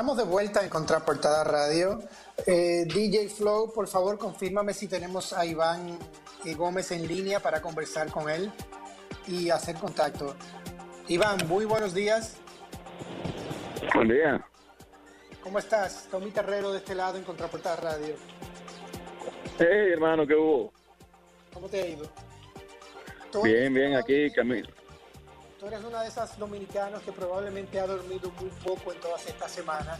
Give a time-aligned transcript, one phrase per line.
[0.00, 1.98] Estamos de vuelta en Contraportada Radio.
[2.46, 5.98] Eh, DJ Flow, por favor, confírmame si tenemos a Iván
[6.46, 8.50] eh, Gómez en línea para conversar con él
[9.26, 10.34] y hacer contacto.
[11.06, 12.38] Iván, muy buenos días.
[13.94, 14.42] Buen día.
[15.42, 16.08] ¿Cómo estás?
[16.10, 18.14] Tommy Terrero de este lado en Contraportada Radio.
[19.58, 20.72] Hey, hermano, ¿qué hubo?
[21.52, 22.08] ¿Cómo te ha ido?
[23.44, 24.79] Bien, bien, aquí, Camilo
[25.60, 29.52] tú eres una de esas dominicanos que probablemente ha dormido muy poco en todas estas
[29.52, 29.98] semanas.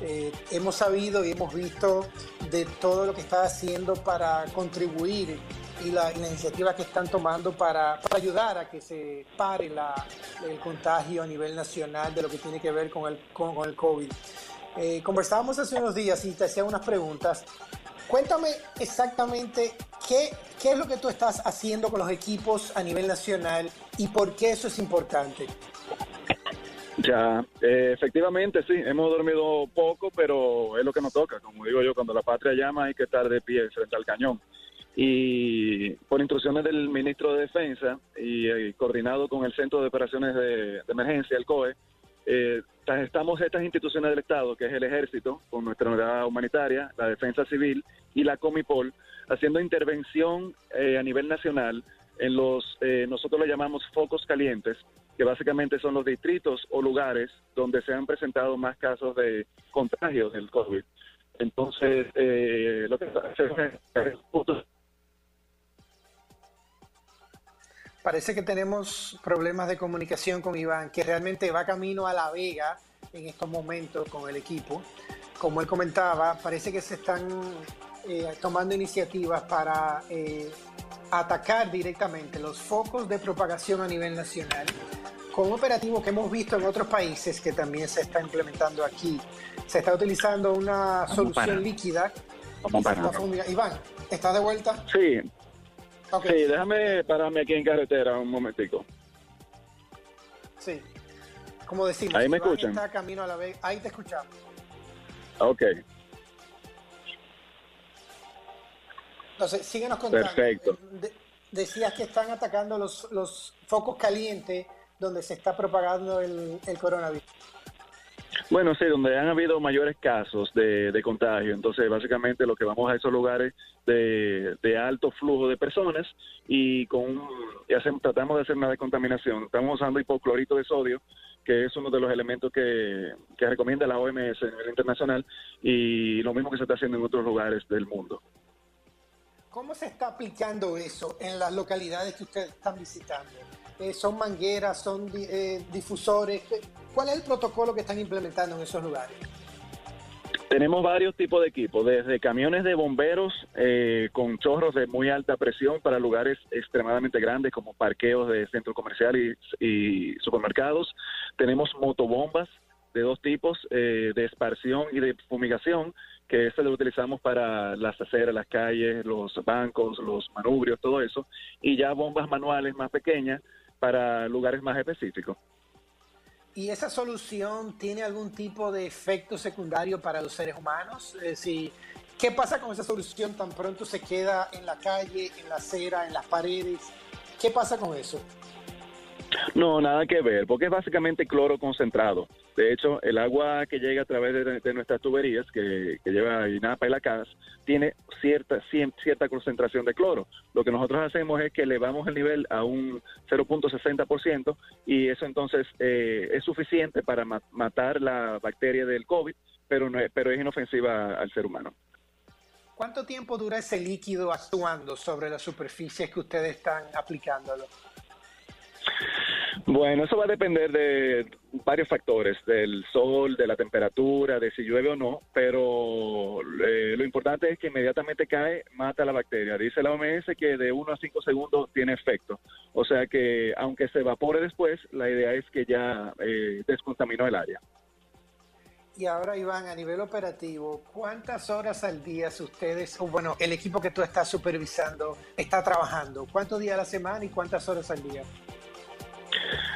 [0.00, 2.06] Eh, hemos sabido y hemos visto
[2.48, 5.38] de todo lo que está haciendo para contribuir
[5.84, 9.72] y la, iniciativa que están tomando para, ayudar a que se pare
[10.46, 13.74] el contagio a nivel nacional de lo que tiene que ver con el, con, el
[13.74, 14.10] COVID.
[14.76, 17.44] Eh, conversábamos hace unos días y te hacía unas preguntas.
[18.10, 18.48] Cuéntame
[18.80, 19.70] exactamente
[20.08, 24.08] qué, qué es lo que tú estás haciendo con los equipos a nivel nacional y
[24.08, 25.46] por qué eso es importante.
[26.98, 31.38] Ya, eh, efectivamente sí, hemos dormido poco, pero es lo que nos toca.
[31.38, 34.40] Como digo yo, cuando la patria llama hay que estar de pie frente al cañón.
[34.96, 40.34] Y por instrucciones del ministro de Defensa y, eh, coordinado con el Centro de Operaciones
[40.34, 41.76] de Emergencia, el COE,
[42.26, 42.62] eh,
[42.98, 47.44] estamos estas instituciones del Estado, que es el Ejército, con nuestra unidad humanitaria, la Defensa
[47.44, 48.92] Civil y la Comipol,
[49.28, 51.84] haciendo intervención eh, a nivel nacional
[52.18, 54.76] en los, eh, nosotros lo llamamos focos calientes,
[55.16, 60.32] que básicamente son los distritos o lugares donde se han presentado más casos de contagios
[60.32, 60.82] del COVID.
[61.38, 63.06] Entonces, eh, lo que
[68.02, 72.78] Parece que tenemos problemas de comunicación con Iván, que realmente va camino a La Vega
[73.12, 74.82] en estos momentos con el equipo.
[75.38, 77.28] Como él comentaba, parece que se están
[78.08, 80.50] eh, tomando iniciativas para eh,
[81.10, 84.66] atacar directamente los focos de propagación a nivel nacional
[85.30, 89.20] con un operativo que hemos visto en otros países que también se está implementando aquí.
[89.66, 92.12] Se está utilizando una solución líquida.
[93.48, 93.72] Iván,
[94.10, 94.84] ¿estás de vuelta?
[94.92, 95.20] Sí,
[96.22, 98.84] Sí, déjame pararme aquí en carretera un momentico.
[100.58, 100.80] Sí.
[101.66, 102.70] Como decimos, ahí me escuchan.
[102.70, 103.56] Está camino a la vez.
[103.62, 104.34] Ahí te escuchamos.
[105.38, 105.62] Ok.
[109.32, 110.26] Entonces, síguenos contando.
[110.26, 110.78] Perfecto.
[111.50, 114.66] decías que están atacando los, los focos calientes
[114.98, 117.24] donde se está propagando el, el coronavirus.
[118.50, 121.54] Bueno, sí, donde han habido mayores casos de, contagio.
[121.54, 123.54] Entonces, básicamente lo que vamos a esos lugares
[123.86, 126.04] de, alto flujo de personas
[126.48, 127.28] y con
[128.02, 129.44] tratamos de hacer una decontaminación.
[129.44, 131.00] Estamos usando hipoclorito de sodio,
[131.44, 135.24] que es uno de los elementos que, que recomienda la OMS a nivel internacional
[135.62, 138.20] y lo mismo que se está haciendo en otros lugares del mundo.
[139.48, 143.30] ¿Cómo se está aplicando eso en las localidades que ustedes están visitando?
[143.80, 146.42] Eh, ¿Son mangueras, son eh, difusores?
[146.94, 149.16] ¿Cuál es el protocolo que están implementando en esos lugares?
[150.50, 155.38] Tenemos varios tipos de equipos, desde camiones de bomberos eh, con chorros de muy alta
[155.38, 160.94] presión para lugares extremadamente grandes como parqueos de centros comerciales y, supermercados.
[161.38, 162.48] Tenemos motobombas
[162.92, 165.94] de dos tipos, de esparción y de fumigación,
[166.26, 171.28] que este lo utilizamos para las aceras, las calles, los bancos, los manubrios, todo eso,
[171.62, 173.40] y ya bombas manuales más pequeñas
[173.80, 175.36] para lugares más específicos.
[176.54, 181.16] ¿Y esa solución tiene algún tipo de efecto secundario para los seres humanos?
[181.34, 181.72] si,
[182.20, 186.06] ¿Qué pasa con esa solución tan pronto se queda en la calle, en la acera,
[186.06, 186.80] en las paredes?
[187.40, 188.20] ¿Qué pasa con eso?
[189.54, 192.28] No, nada que ver, porque es básicamente cloro concentrado.
[192.60, 196.90] De hecho, el agua que llega a través de, nuestras tuberías, que, lleva INAPA y
[196.90, 197.26] la CAS,
[197.64, 198.62] tiene cierta,
[199.02, 200.26] cierta concentración de cloro.
[200.52, 203.00] Lo que nosotros hacemos es que elevamos el nivel a un
[203.30, 209.34] 0.60% y eso entonces eh, es suficiente para matar la bacteria del COVID,
[209.66, 211.72] pero, no es, pero es inofensiva al ser humano.
[212.74, 217.64] ¿Cuánto tiempo dura ese líquido actuando sobre las superficies que ustedes están aplicándolo?
[219.66, 221.26] Bueno, eso va a depender de
[221.64, 227.04] varios factores, del sol, de la temperatura, de si llueve o no, pero eh, lo
[227.04, 229.58] importante es que inmediatamente cae, mata la bacteria.
[229.58, 232.40] Dice la OMS que de 1 a 5 segundos tiene efecto.
[232.72, 237.34] O sea que aunque se evapore después, la idea es que ya eh, descontaminó el
[237.34, 237.60] área.
[238.96, 243.80] Y ahora, Iván, a nivel operativo, ¿cuántas horas al día ustedes, o bueno, el equipo
[243.80, 246.26] que tú estás supervisando está trabajando?
[246.30, 248.22] ¿Cuántos días a la semana y cuántas horas al día?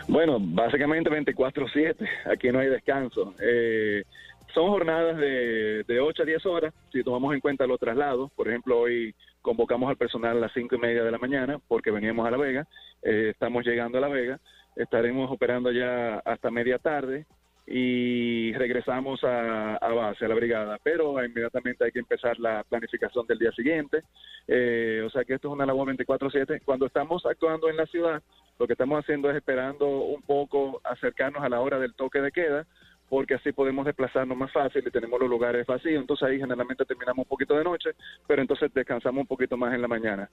[0.06, 3.35] Bueno, básicamente 24/7, aquí no hay descanso.
[3.41, 4.05] Eh,
[4.53, 8.31] son jornadas de, de 8 a 10 horas, si tomamos en cuenta los traslados.
[8.33, 11.91] Por ejemplo, hoy convocamos al personal a las 5 y media de la mañana porque
[11.91, 12.67] veníamos a La Vega,
[13.03, 14.41] eh, estamos llegando a La Vega,
[14.77, 17.27] estaremos operando ya hasta media tarde
[17.66, 20.78] y regresamos a, base, a la brigada.
[20.82, 24.02] Pero inmediatamente hay que empezar la planificación del día siguiente.
[24.46, 26.61] Eh, o sea que esto es una labor 24/7.
[26.64, 28.22] Cuando estamos actuando en la ciudad,
[28.58, 32.32] lo que estamos haciendo es esperando un poco acercarnos a la hora del toque de
[32.32, 32.66] queda
[33.08, 36.00] porque así podemos desplazarnos más fácil y tenemos los lugares vacíos.
[36.00, 37.90] Entonces ahí generalmente terminamos un poquito de noche,
[38.26, 40.28] pero entonces descansamos un poquito más en la mañana.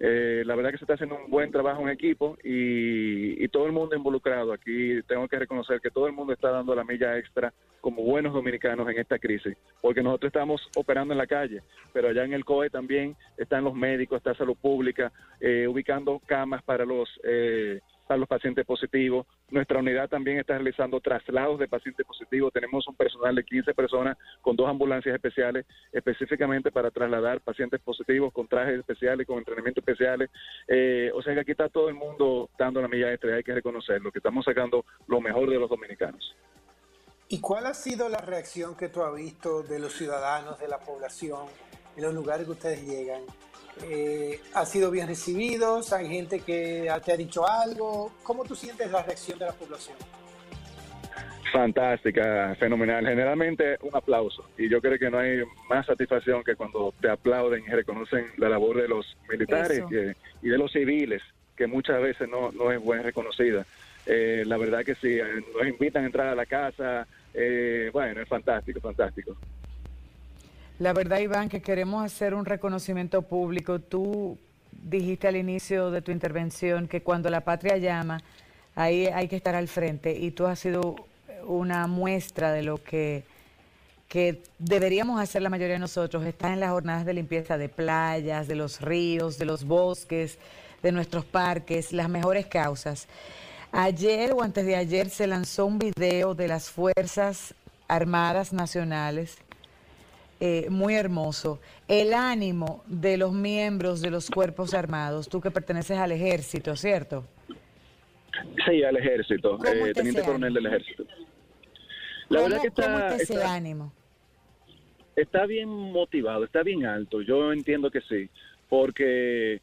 [0.00, 3.72] Eh, la verdad que se está haciendo un buen trabajo en equipo y, todo el
[3.72, 4.52] mundo involucrado.
[4.52, 8.32] Aquí tengo que reconocer que todo el mundo está dando la milla extra como buenos
[8.32, 11.62] dominicanos en esta crisis, porque nosotros estamos operando en la calle,
[11.92, 16.62] pero allá en el COE también están los médicos, está salud pública, eh, ubicando camas
[16.64, 17.08] para los...
[17.22, 19.26] Eh, a los pacientes positivos.
[19.50, 22.52] Nuestra unidad también está realizando traslados de pacientes positivos.
[22.52, 28.32] Tenemos un personal de 15 personas con dos ambulancias especiales específicamente para trasladar pacientes positivos
[28.32, 30.30] con trajes especiales, con entrenamientos especiales.
[30.68, 33.54] Eh, o sea que aquí está todo el mundo dando la milla extra hay que
[33.54, 36.34] reconocerlo, que estamos sacando lo mejor de los dominicanos.
[37.28, 40.78] ¿Y cuál ha sido la reacción que tú has visto de los ciudadanos, de la
[40.78, 41.46] población,
[41.96, 43.22] en los lugares que ustedes llegan?
[43.82, 48.12] Eh, han sido bien recibidos, hay gente que te ha dicho algo.
[48.22, 49.96] ¿Cómo tú sientes la reacción de la población?
[51.52, 53.06] Fantástica, fenomenal.
[53.06, 54.44] Generalmente un aplauso.
[54.58, 58.48] Y yo creo que no hay más satisfacción que cuando te aplauden y reconocen la
[58.48, 59.84] labor de los militares
[60.42, 61.22] y de los civiles,
[61.56, 63.64] que muchas veces no, no es buena reconocida.
[64.06, 67.06] Eh, la verdad que sí, eh, nos invitan a entrar a la casa.
[67.32, 69.36] Eh, bueno, es fantástico, fantástico.
[70.80, 73.78] La verdad, Iván, que queremos hacer un reconocimiento público.
[73.78, 74.36] Tú
[74.72, 78.20] dijiste al inicio de tu intervención que cuando la patria llama,
[78.74, 80.96] ahí hay que estar al frente y tú has sido
[81.46, 83.22] una muestra de lo que,
[84.08, 86.26] que deberíamos hacer la mayoría de nosotros.
[86.26, 90.38] Estás en las jornadas de limpieza de playas, de los ríos, de los bosques,
[90.82, 93.06] de nuestros parques, las mejores causas.
[93.70, 97.54] Ayer o antes de ayer se lanzó un video de las Fuerzas
[97.86, 99.38] Armadas Nacionales
[100.46, 101.58] eh, muy hermoso.
[101.88, 107.24] El ánimo de los miembros de los cuerpos armados, tú que perteneces al ejército, ¿cierto?
[108.66, 111.06] Sí, al ejército, eh, teniente coronel del ejército.
[112.28, 113.90] La verdad que está, ese ánimo?
[115.16, 118.28] Está bien motivado, está bien alto, yo entiendo que sí,
[118.68, 119.62] porque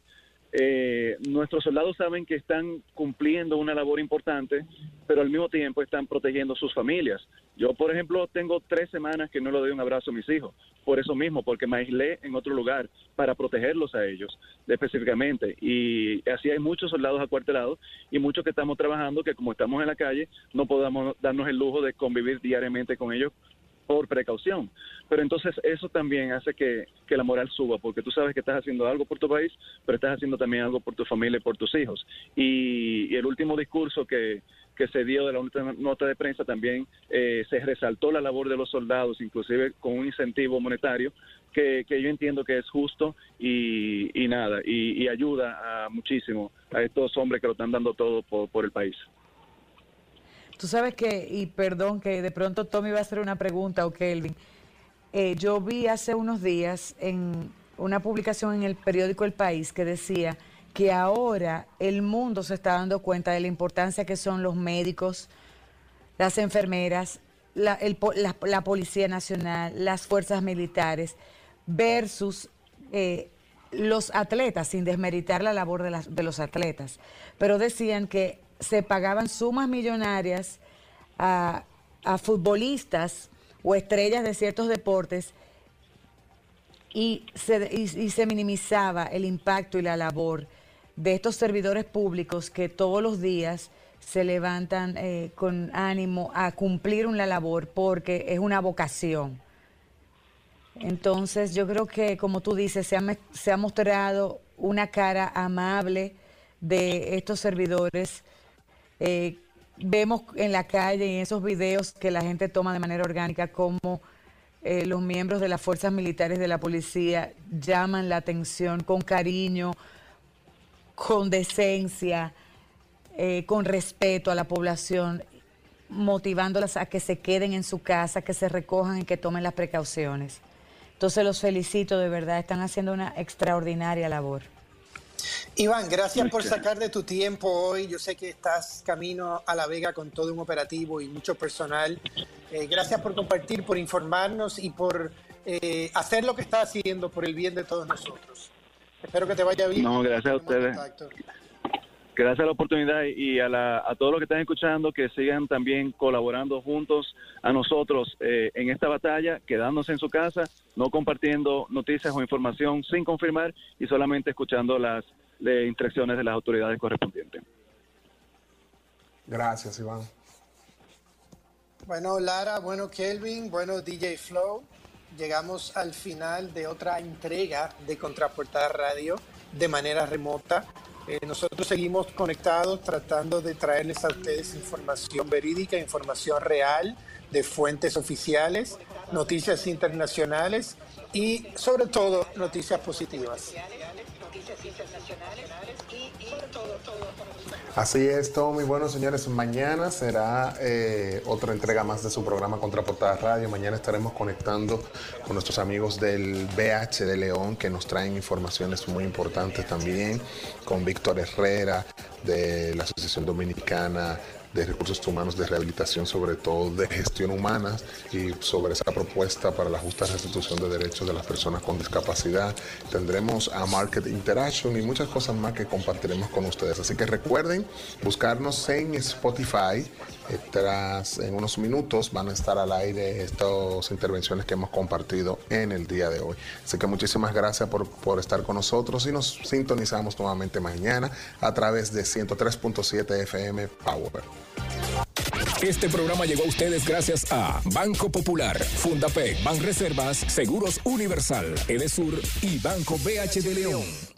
[0.50, 4.64] eh, nuestros soldados saben que están cumpliendo una labor importante,
[5.06, 7.22] pero al mismo tiempo están protegiendo sus familias.
[7.56, 10.54] Yo, por ejemplo, tengo tres semanas que no le doy un abrazo a mis hijos,
[10.84, 15.56] por eso mismo, porque me aislé en otro lugar para protegerlos a ellos específicamente.
[15.60, 17.78] Y así hay muchos soldados acuartelados
[18.10, 21.58] y muchos que estamos trabajando que como estamos en la calle no podamos darnos el
[21.58, 23.32] lujo de convivir diariamente con ellos
[23.86, 24.70] por precaución.
[25.08, 28.86] Pero entonces eso también hace que, la moral suba, porque tú sabes que estás haciendo
[28.86, 29.52] algo por tu país,
[29.84, 32.06] pero estás haciendo también algo por tu familia y por tus hijos.
[32.34, 34.42] Y, el último discurso que,
[34.92, 38.70] se dio de la nota de prensa también eh, se resaltó la labor de los
[38.70, 41.12] soldados, inclusive con un incentivo monetario
[41.52, 47.40] que, yo entiendo que es justo y, nada, y, ayuda a muchísimo a estos hombres
[47.40, 48.96] que lo están dando todo por el país.
[50.58, 53.92] Tú sabes que, y perdón que de pronto Tommy va a hacer una pregunta o
[53.92, 54.34] Kelvin,
[55.12, 59.84] eh, yo vi hace unos días en una publicación en el periódico El País que
[59.84, 60.38] decía
[60.72, 65.28] que ahora el mundo se está dando cuenta de la importancia que son los médicos,
[66.18, 67.20] las enfermeras,
[67.54, 71.16] la, Policía Nacional, las fuerzas militares,
[71.66, 72.48] versus
[72.90, 73.30] eh,
[73.70, 76.98] los atletas, sin desmeritar la labor de, los atletas.
[77.38, 80.58] Pero decían que se pagaban sumas millonarias
[81.18, 81.64] a,
[82.20, 83.30] futbolistas
[83.62, 85.34] o estrellas de ciertos deportes
[86.92, 90.48] y se, se minimizaba el impacto y la labor
[90.96, 93.70] de estos servidores públicos que todos los días
[94.00, 99.40] se levantan eh, con ánimo a cumplir una labor porque es una vocación.
[100.74, 106.14] Entonces yo creo que, como tú dices, se ha, se ha mostrado una cara amable
[106.60, 108.24] de estos servidores
[109.04, 109.36] eh,
[109.78, 113.48] vemos en la calle y en esos videos que la gente toma de manera orgánica
[113.48, 114.00] como
[114.62, 119.72] eh, los miembros de las fuerzas militares de la policía llaman la atención con cariño,
[120.94, 122.32] con decencia,
[123.16, 125.24] eh, con respeto a la población,
[125.88, 129.52] motivándolas a que se queden en su casa, que se recojan y que tomen las
[129.52, 130.40] precauciones.
[130.94, 134.42] Entonces los felicito, de verdad, están haciendo una extraordinaria labor.
[135.56, 137.86] Iván, gracias por sacar de tu tiempo hoy.
[137.86, 142.00] Yo sé que estás camino a La Vega con todo un operativo y mucho personal.
[142.50, 145.12] Eh, gracias por compartir, por informarnos y por
[145.44, 148.50] eh, hacer lo que estás haciendo por el bien de todos nosotros.
[149.02, 149.82] Espero que te vaya bien.
[149.82, 150.76] No, gracias a ustedes.
[152.14, 155.48] gracias a la oportunidad y a, la, a todos los que están escuchando que sigan
[155.48, 160.44] también colaborando juntos a nosotros eh, en esta batalla, quedándose en su casa,
[160.76, 165.04] no compartiendo noticias o información sin confirmar y solamente escuchando las
[165.40, 167.42] instrucciones de las autoridades correspondientes.
[169.26, 170.00] Gracias, Iván.
[171.86, 174.62] Bueno, Lara, bueno, Kelvin, bueno, DJ Flow.
[175.18, 179.16] Llegamos al final de otra entrega de Contraportada Radio
[179.52, 180.64] de manera remota.
[181.06, 186.96] Eh, nosotros seguimos conectados tratando de traerles a ustedes información verídica, información real
[187.30, 188.78] de fuentes oficiales,
[189.10, 190.76] noticias internacionales
[191.12, 193.52] y sobre todo noticias positivas.
[197.74, 198.64] Así es, Tommy.
[198.64, 203.48] Bueno, señores, mañana será eh, otra entrega más de su programa Contraportada Radio.
[203.48, 204.82] Mañana estaremos conectando
[205.24, 210.20] con nuestros amigos del BH de León que nos traen informaciones muy importantes también,
[210.66, 211.86] con Víctor Herrera
[212.24, 214.20] de la Asociación Dominicana
[214.52, 217.76] de recursos humanos de rehabilitación, sobre todo de gestión humana
[218.12, 222.54] y sobre esa propuesta para la justa restitución de derechos de las personas con discapacidad.
[222.90, 226.78] Tendremos a Market Interaction y muchas cosas más que compartiremos con ustedes.
[226.78, 227.66] Así que recuerden
[228.02, 229.86] buscarnos en Spotify.
[230.50, 235.72] Tras en unos minutos van a estar al aire estas intervenciones que hemos compartido en
[235.72, 236.36] el día de hoy.
[236.64, 241.10] Así que muchísimas gracias por, por estar con nosotros y nos sintonizamos nuevamente mañana
[241.40, 244.22] a través de 103.7 FM Power.
[245.62, 252.58] Este programa llegó a ustedes gracias a Banco Popular, Fundapec, Reservas, Seguros Universal, Edesur y
[252.58, 254.12] Banco BH de León.